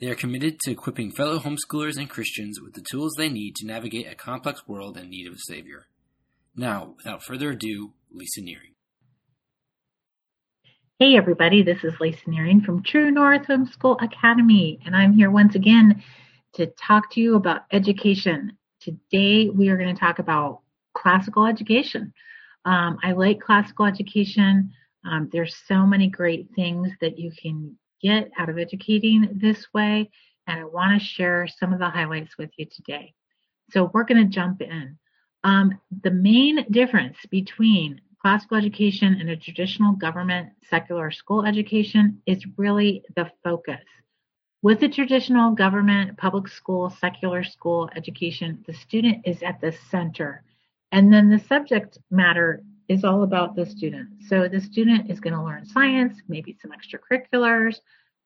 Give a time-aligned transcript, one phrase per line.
[0.00, 3.66] They are committed to equipping fellow homeschoolers and Christians with the tools they need to
[3.66, 5.86] navigate a complex world in need of a Savior.
[6.56, 8.74] Now, without further ado, Lisa Nehring.
[10.98, 15.54] Hey, everybody, this is Lisa Nehring from True North Homeschool Academy, and I'm here once
[15.54, 16.02] again
[16.54, 18.56] to talk to you about education.
[18.80, 20.60] Today, we are going to talk about
[20.92, 22.12] classical education.
[22.64, 24.72] Um, I like classical education.
[25.04, 30.10] Um, there's so many great things that you can get out of educating this way,
[30.46, 33.14] and I want to share some of the highlights with you today.
[33.70, 34.98] So we're going to jump in.
[35.42, 42.44] Um, the main difference between classical education and a traditional government secular school education is
[42.56, 43.84] really the focus.
[44.62, 50.42] With the traditional government, public school, secular school education, the student is at the center.
[50.90, 54.08] And then the subject matter is all about the student.
[54.28, 57.76] So the student is going to learn science, maybe some extracurriculars,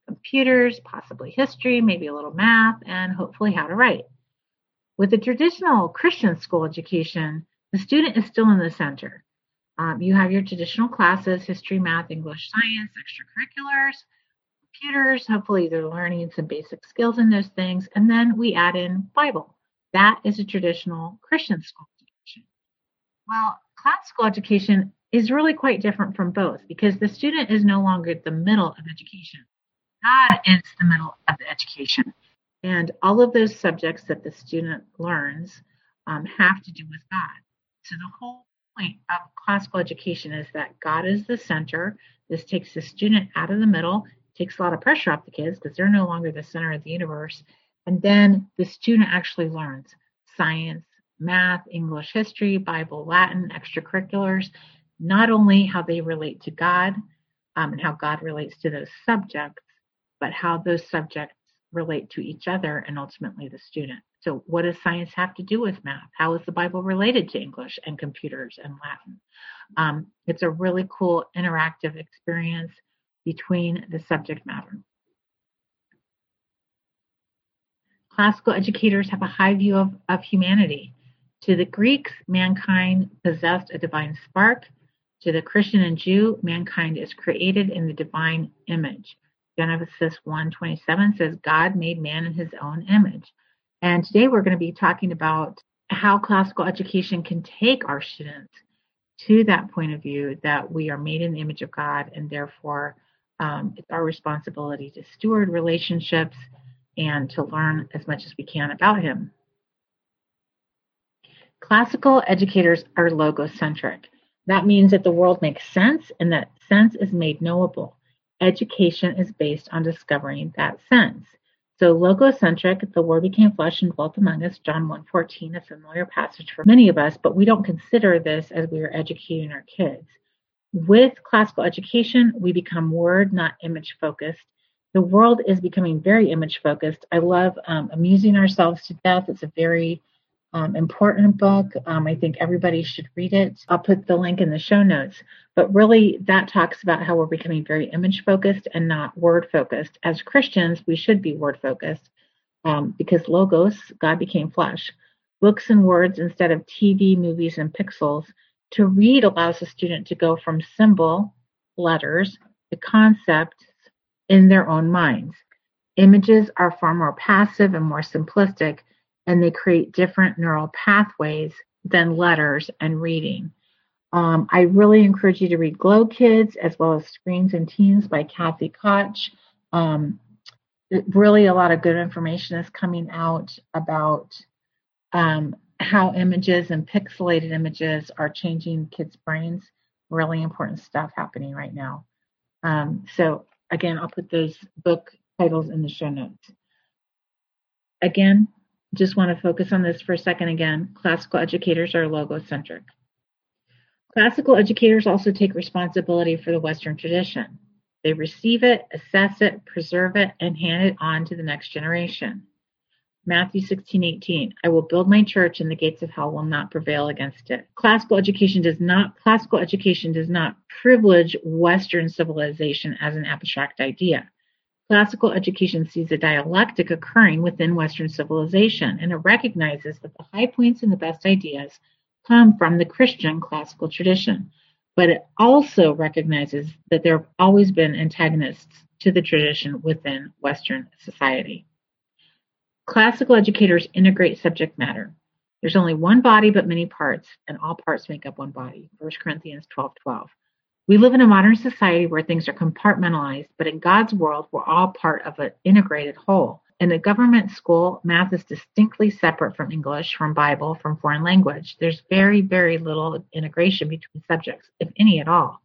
[0.07, 4.05] computers, possibly history, maybe a little math, and hopefully how to write.
[4.97, 9.23] With the traditional Christian school education, the student is still in the center.
[9.79, 13.95] Um, you have your traditional classes history, math, English, science, extracurriculars,
[14.61, 15.27] computers.
[15.27, 17.89] Hopefully, they're learning some basic skills in those things.
[17.95, 19.55] And then we add in Bible.
[19.93, 22.45] That is a traditional Christian school education.
[23.29, 28.15] Well, classical education is really quite different from both because the student is no longer
[28.15, 29.41] the middle of education.
[30.03, 32.13] God is the middle of the education.
[32.63, 35.63] And all of those subjects that the student learns
[36.07, 37.31] um, have to do with God.
[37.85, 38.47] So the whole
[38.79, 41.97] point of classical education is that God is the center.
[42.29, 44.05] This takes the student out of the middle,
[44.37, 46.85] takes a lot of pressure off the kids because they're no longer the center of
[46.85, 47.43] the universe.
[47.87, 49.95] And then the student actually learns
[50.37, 50.85] science,
[51.21, 54.47] math, English history, Bible, Latin, extracurriculars,
[55.01, 56.95] not only how they relate to God
[57.57, 59.63] um, and how God relates to those subjects,
[60.21, 61.35] but how those subjects
[61.73, 64.01] relate to each other and ultimately the student.
[64.21, 66.09] So, what does science have to do with math?
[66.17, 69.21] How is the Bible related to English and computers and Latin?
[69.77, 72.73] Um, it's a really cool interactive experience
[73.25, 74.79] between the subject matter.
[78.11, 80.95] Classical educators have a high view of, of humanity.
[81.43, 84.67] To the Greeks, mankind possessed a divine spark.
[85.23, 89.17] To the Christian and Jew, mankind is created in the divine image.
[89.57, 93.33] Genesis 1:27 says God made man in his own image.
[93.83, 98.53] And today we're going to be talking about how classical education can take our students
[99.27, 102.31] to that point of view that we are made in the image of God and
[102.31, 102.97] therefore
[103.41, 106.37] um, it's our responsibility to steward relationships
[106.97, 109.33] and to learn as much as we can about him.
[111.61, 114.05] Classical educators are logocentric.
[114.47, 117.97] That means that the world makes sense and that sense is made knowable.
[118.41, 121.27] Education is based on discovering that sense.
[121.79, 126.53] So logocentric, the word became flesh and dwelt among us, John 1.14, a familiar passage
[126.53, 130.07] for many of us, but we don't consider this as we are educating our kids.
[130.73, 134.43] With classical education, we become word, not image focused.
[134.95, 137.05] The world is becoming very image focused.
[137.13, 139.29] I love um, amusing ourselves to death.
[139.29, 140.03] It's a very
[140.53, 141.67] um, important book.
[141.87, 143.65] Um, I think everybody should read it.
[143.69, 145.23] I'll put the link in the show notes.
[145.55, 149.99] But really, that talks about how we're becoming very image focused and not word focused.
[150.03, 152.09] As Christians, we should be word focused
[152.65, 154.91] um, because logos, God became flesh.
[155.41, 158.25] Books and words instead of TV, movies, and pixels.
[158.73, 161.35] To read allows a student to go from symbol,
[161.77, 162.39] letters,
[162.71, 163.65] to concepts
[164.29, 165.35] in their own minds.
[165.97, 168.81] Images are far more passive and more simplistic
[169.29, 171.53] and they create different neural pathways
[171.85, 173.53] than letters and reading.
[174.15, 178.09] Um, I really encourage you to read Glow Kids as well as Screens and Teens
[178.09, 179.31] by Kathy Koch.
[179.71, 180.19] Um,
[181.09, 184.35] really, a lot of good information is coming out about
[185.13, 189.63] um, how images and pixelated images are changing kids' brains.
[190.09, 192.07] Really important stuff happening right now.
[192.63, 196.51] Um, so, again, I'll put those book titles in the show notes.
[198.01, 198.49] Again,
[198.95, 200.95] just want to focus on this for a second again.
[200.95, 202.83] Classical educators are logocentric.
[204.13, 207.59] Classical educators also take responsibility for the Western tradition.
[208.03, 212.45] They receive it, assess it, preserve it, and hand it on to the next generation.
[213.27, 217.09] Matthew 16:18 I will build my church and the gates of hell will not prevail
[217.09, 217.69] against it.
[217.75, 224.31] Classical education does not classical education does not privilege western civilization as an abstract idea.
[224.89, 230.47] Classical education sees a dialectic occurring within western civilization and it recognizes that the high
[230.47, 231.79] points and the best ideas
[232.27, 234.51] come from the Christian classical tradition.
[234.97, 240.89] But it also recognizes that there have always been antagonists to the tradition within western
[240.99, 241.67] society.
[242.87, 245.15] Classical educators integrate subject matter.
[245.61, 248.89] There's only one body but many parts, and all parts make up one body.
[248.99, 250.29] 1 Corinthians 12:12.
[250.89, 254.65] We live in a modern society where things are compartmentalized, but in God's world, we're
[254.65, 256.63] all part of an integrated whole.
[256.81, 261.77] In a government school, math is distinctly separate from English, from Bible, from foreign language.
[261.79, 265.61] There's very, very little integration between subjects, if any at all.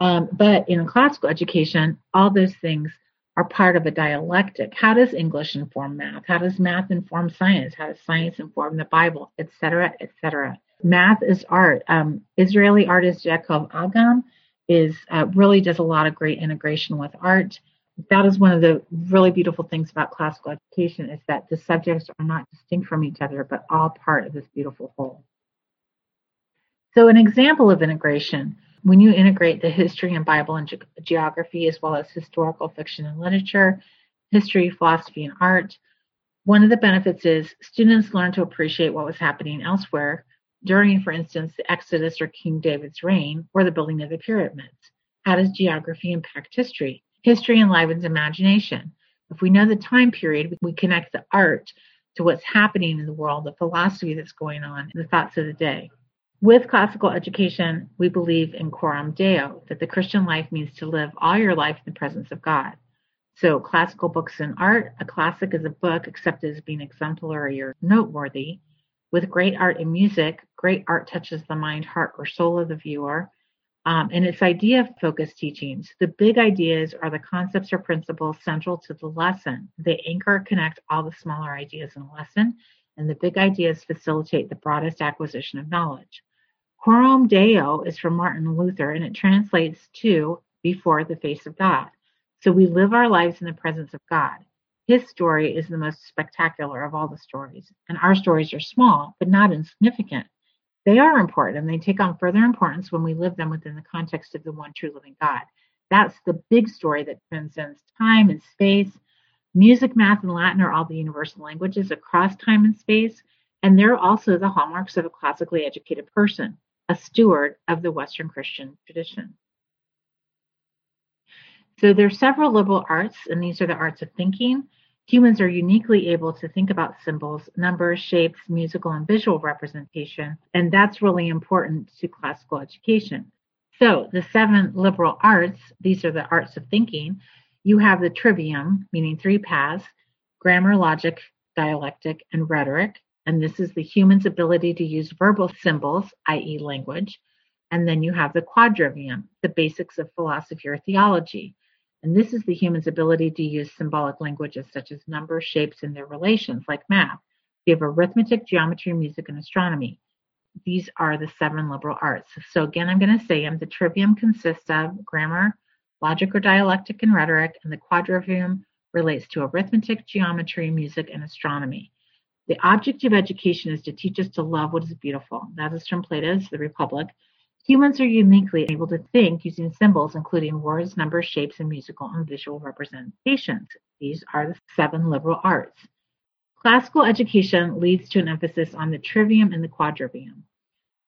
[0.00, 2.90] Um, but in classical education, all those things
[3.36, 4.72] are part of a dialectic.
[4.74, 6.24] How does English inform math?
[6.26, 7.74] How does math inform science?
[7.74, 10.58] How does science inform the Bible, etc., etc.?
[10.82, 11.82] Math is art.
[11.88, 14.22] Um, Israeli artist Yaakov Agam
[14.68, 17.58] is uh, really does a lot of great integration with art.
[18.08, 22.08] That is one of the really beautiful things about classical education is that the subjects
[22.18, 25.24] are not distinct from each other, but all part of this beautiful whole.
[26.94, 31.68] So, an example of integration when you integrate the history and Bible and ge- geography,
[31.68, 33.82] as well as historical fiction and literature,
[34.30, 35.76] history, philosophy, and art,
[36.44, 40.24] one of the benefits is students learn to appreciate what was happening elsewhere
[40.64, 44.90] during, for instance, the Exodus or King David's reign or the building of the pyramids.
[45.24, 47.02] How does geography impact history?
[47.22, 48.92] History enlivens imagination.
[49.30, 51.72] If we know the time period, we connect the art
[52.16, 55.52] to what's happening in the world, the philosophy that's going on, the thoughts of the
[55.52, 55.90] day.
[56.42, 61.10] With classical education, we believe in coram deo, that the Christian life means to live
[61.18, 62.72] all your life in the presence of God.
[63.36, 67.76] So, classical books and art, a classic is a book accepted as being exemplary or
[67.82, 68.58] noteworthy.
[69.12, 72.76] With great art and music, great art touches the mind, heart, or soul of the
[72.76, 73.30] viewer.
[73.86, 75.94] Um, and its idea focused teachings.
[76.00, 79.70] The big ideas are the concepts or principles central to the lesson.
[79.78, 82.56] They anchor, connect all the smaller ideas in the lesson,
[82.98, 86.22] and the big ideas facilitate the broadest acquisition of knowledge.
[86.82, 91.88] Coram Deo is from Martin Luther and it translates to before the face of God.
[92.40, 94.38] So we live our lives in the presence of God.
[94.90, 99.14] His story is the most spectacular of all the stories, and our stories are small,
[99.20, 100.26] but not insignificant.
[100.84, 103.82] They are important and they take on further importance when we live them within the
[103.82, 105.42] context of the one true living God.
[105.90, 108.90] That's the big story that transcends time and space.
[109.54, 113.22] Music, math, and Latin are all the universal languages across time and space,
[113.62, 116.58] and they're also the hallmarks of a classically educated person
[116.88, 119.34] a steward of the Western Christian tradition.
[121.78, 124.64] So there are several liberal arts, and these are the arts of thinking.
[125.10, 130.70] Humans are uniquely able to think about symbols, numbers, shapes, musical and visual representation, and
[130.70, 133.30] that's really important to classical education.
[133.78, 137.20] So the seven liberal arts, these are the arts of thinking.
[137.64, 139.84] You have the trivium, meaning three paths,
[140.38, 141.20] grammar, logic,
[141.56, 147.20] dialectic, and rhetoric and this is the human's ability to use verbal symbols, i.e., language.
[147.70, 151.54] And then you have the quadrivium, the basics of philosophy or theology.
[152.02, 155.94] And this is the human's ability to use symbolic languages such as numbers, shapes, and
[155.94, 157.18] their relations, like math.
[157.66, 160.00] We have arithmetic, geometry, music, and astronomy.
[160.64, 162.32] These are the seven liberal arts.
[162.50, 163.58] So again, I'm going to say them.
[163.58, 165.56] The trivium consists of grammar,
[166.00, 171.92] logic or dialectic, and rhetoric, and the quadrivium relates to arithmetic, geometry, music, and astronomy.
[172.48, 175.46] The object of education is to teach us to love what is beautiful.
[175.54, 177.06] That is from Plato's The Republic.
[177.66, 182.26] Humans are uniquely able to think using symbols, including words, numbers, shapes, and musical and
[182.26, 183.68] visual representations.
[184.00, 185.86] These are the seven liberal arts.
[186.56, 190.42] Classical education leads to an emphasis on the trivium and the quadrivium.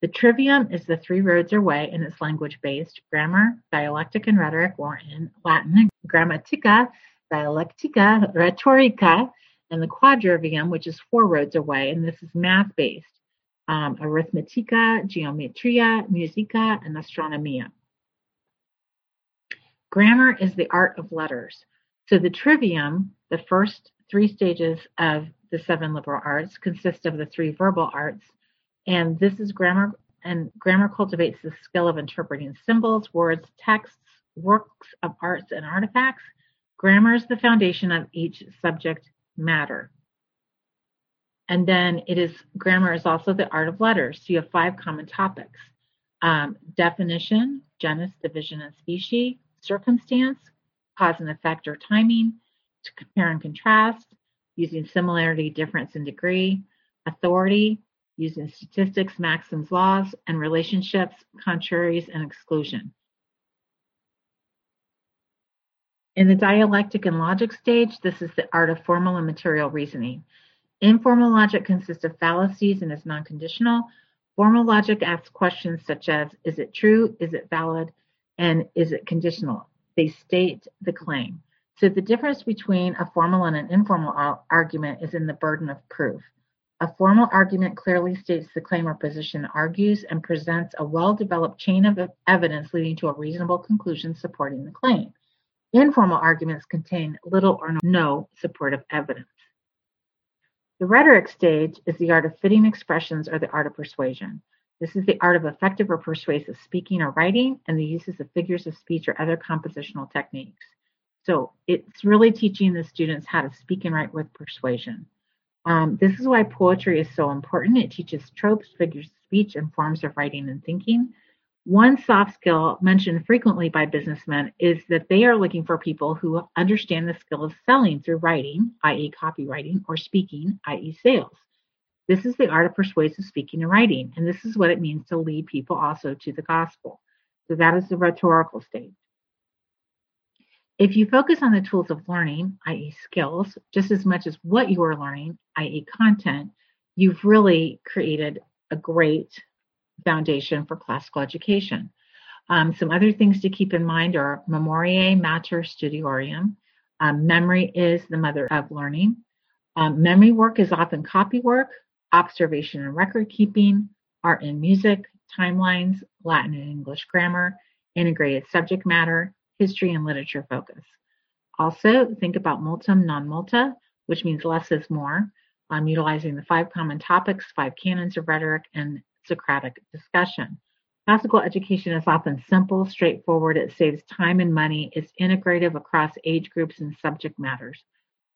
[0.03, 4.39] The trivium is the three roads or way and it's language based grammar, dialectic, and
[4.39, 6.89] rhetoric, or in Latin, grammatica,
[7.33, 9.31] dialectica, rhetorica,
[9.71, 13.22] and the quadrivium, which is four roads away, and this is math based
[13.73, 17.71] um, arithmetica, geometria, musica, and astronomia.
[19.88, 21.64] Grammar is the art of letters.
[22.07, 27.25] So the trivium, the first three stages of the seven liberal arts, consist of the
[27.25, 28.26] three verbal arts,
[28.87, 29.99] and this is grammar.
[30.23, 33.97] And grammar cultivates the skill of interpreting symbols, words, texts,
[34.37, 36.23] works of arts, and artifacts.
[36.76, 39.91] Grammar is the foundation of each subject matter.
[41.53, 44.17] And then it is grammar is also the art of letters.
[44.21, 45.61] So you have five common topics
[46.23, 50.39] um, definition, genus, division, and species, circumstance,
[50.97, 52.33] cause and effect or timing,
[52.85, 54.07] to compare and contrast,
[54.57, 56.63] using similarity, difference, and degree,
[57.05, 57.79] authority,
[58.17, 62.95] using statistics, maxims, laws, and relationships, contraries, and exclusion.
[66.17, 70.25] In the dialectic and logic stage, this is the art of formal and material reasoning.
[70.83, 73.85] Informal logic consists of fallacies and is non-conditional.
[74.35, 77.93] Formal logic asks questions such as, is it true, is it valid,
[78.37, 79.69] and is it conditional?
[79.97, 81.41] They state the claim.
[81.79, 85.89] So the difference between a formal and an informal argument is in the burden of
[85.89, 86.21] proof.
[86.81, 91.85] A formal argument clearly states the claim or position, argues, and presents a well-developed chain
[91.87, 95.12] of evidence leading to a reasonable conclusion supporting the claim.
[95.73, 99.29] Informal arguments contain little or no supportive evidence.
[100.83, 104.43] The rhetoric stage is the art of fitting expressions or the art of persuasion.
[104.81, 108.29] This is the art of effective or persuasive speaking or writing and the uses of
[108.33, 110.67] figures of speech or other compositional techniques.
[111.23, 115.07] So it's really teaching the students how to speak and write with persuasion.
[115.67, 117.79] Um, this is why poetry is so important.
[117.79, 121.15] It teaches tropes, figures of speech, and forms of writing and thinking.
[121.64, 126.42] One soft skill mentioned frequently by businessmen is that they are looking for people who
[126.57, 131.37] understand the skill of selling through writing, i.e., copywriting, or speaking, i.e., sales.
[132.09, 135.07] This is the art of persuasive speaking and writing, and this is what it means
[135.07, 137.00] to lead people also to the gospel.
[137.47, 138.95] So that is the rhetorical stage.
[140.78, 144.69] If you focus on the tools of learning, i.e., skills, just as much as what
[144.69, 146.50] you are learning, i.e., content,
[146.97, 148.40] you've really created
[148.73, 149.33] a great
[150.05, 151.91] foundation for classical education.
[152.49, 156.57] Um, some other things to keep in mind are memoriae mater studiorum.
[157.01, 159.17] Um, memory is the mother of learning.
[159.77, 161.69] Um, memory work is often copy work,
[162.13, 163.89] observation and record keeping,
[164.23, 165.07] art and music,
[165.39, 167.57] timelines, Latin and English grammar,
[167.95, 170.85] integrated subject matter, history and literature focus.
[171.59, 173.75] Also, think about multum non multa,
[174.07, 175.31] which means less is more,
[175.71, 180.59] um, utilizing the five common topics, five canons of rhetoric, and Socratic discussion.
[181.07, 186.49] Classical education is often simple, straightforward, it saves time and money, it's integrative across age
[186.50, 187.83] groups and subject matters.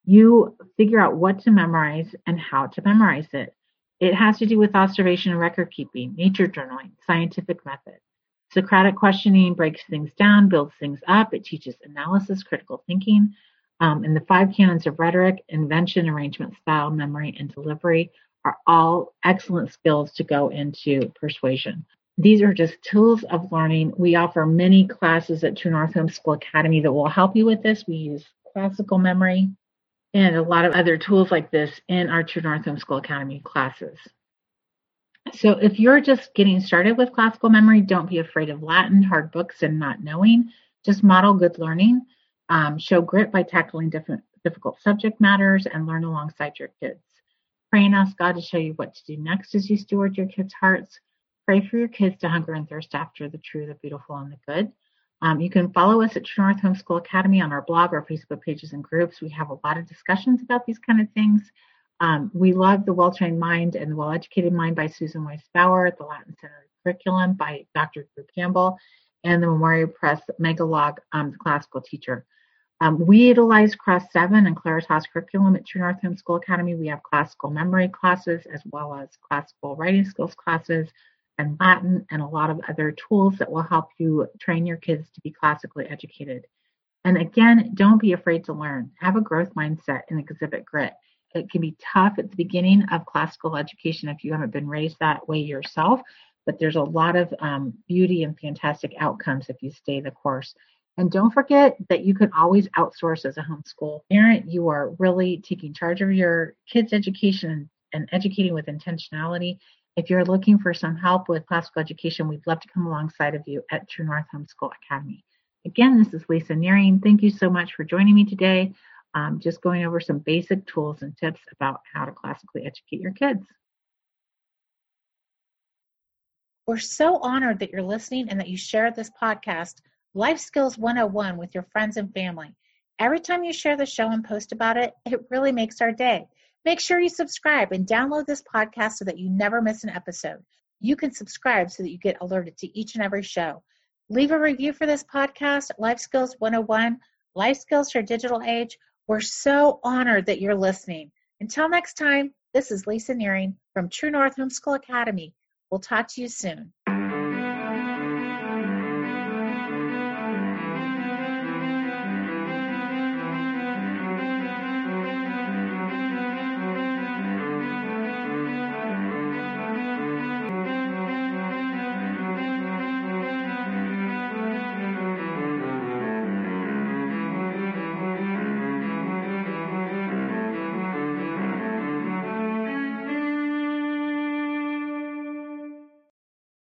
[0.04, 3.54] You figure out what to memorize and how to memorize it.
[4.00, 7.98] It has to do with observation and record keeping, nature journaling, scientific method.
[8.52, 11.34] Socratic questioning breaks things down, builds things up.
[11.34, 13.34] It teaches analysis, critical thinking.
[13.80, 18.10] Um, and the five canons of rhetoric, invention, arrangement, style, memory, and delivery
[18.46, 21.84] are all excellent skills to go into persuasion.
[22.16, 23.92] These are just tools of learning.
[23.98, 27.84] We offer many classes at True North Homeschool Academy that will help you with this.
[27.88, 29.50] We use classical memory
[30.14, 33.98] and a lot of other tools like this in our True North Homeschool Academy classes.
[35.32, 39.32] So if you're just getting started with classical memory, don't be afraid of Latin, hard
[39.32, 40.52] books, and not knowing.
[40.84, 42.02] Just model good learning.
[42.48, 47.00] Um, show grit by tackling different difficult subject matters and learn alongside your kids.
[47.70, 50.26] Pray and ask God to show you what to do next as you steward your
[50.26, 51.00] kids' hearts.
[51.46, 54.38] Pray for your kids to hunger and thirst after the true, the beautiful, and the
[54.46, 54.72] good.
[55.22, 58.42] Um, you can follow us at True North Homeschool Academy on our blog, our Facebook
[58.42, 59.20] pages, and groups.
[59.20, 61.50] We have a lot of discussions about these kind of things.
[62.00, 65.42] Um, we love The Well Trained Mind and The Well Educated Mind by Susan Wise
[65.54, 68.06] Bauer, the Latin Center curriculum by Dr.
[68.14, 68.78] Drew Campbell,
[69.24, 72.24] and the Memoria Press Megalog, um, the classical teacher.
[72.80, 76.74] Um, we utilize Cross 7 and Claritas curriculum at True North Homeschool Academy.
[76.74, 80.90] We have classical memory classes as well as classical writing skills classes
[81.38, 85.08] and Latin and a lot of other tools that will help you train your kids
[85.14, 86.46] to be classically educated.
[87.04, 88.90] And again, don't be afraid to learn.
[89.00, 90.92] Have a growth mindset and exhibit grit.
[91.34, 94.96] It can be tough at the beginning of classical education if you haven't been raised
[95.00, 96.00] that way yourself,
[96.46, 100.54] but there's a lot of um, beauty and fantastic outcomes if you stay the course.
[100.98, 104.50] And don't forget that you can always outsource as a homeschool parent.
[104.50, 109.58] You are really taking charge of your kids' education and educating with intentionality.
[109.96, 113.42] If you're looking for some help with classical education, we'd love to come alongside of
[113.46, 115.22] you at True North Homeschool Academy.
[115.66, 117.02] Again, this is Lisa Nehring.
[117.02, 118.72] Thank you so much for joining me today.
[119.14, 123.12] Um, just going over some basic tools and tips about how to classically educate your
[123.12, 123.44] kids.
[126.66, 129.76] We're so honored that you're listening and that you shared this podcast
[130.16, 132.54] Life Skills 101 with your friends and family.
[132.98, 136.26] Every time you share the show and post about it, it really makes our day.
[136.64, 140.42] Make sure you subscribe and download this podcast so that you never miss an episode.
[140.80, 143.62] You can subscribe so that you get alerted to each and every show.
[144.08, 146.98] Leave a review for this podcast, Life Skills 101,
[147.34, 148.78] Life Skills for Digital Age.
[149.06, 151.12] We're so honored that you're listening.
[151.42, 155.34] Until next time, this is Lisa Nehring from True North Homeschool Academy.
[155.70, 156.72] We'll talk to you soon.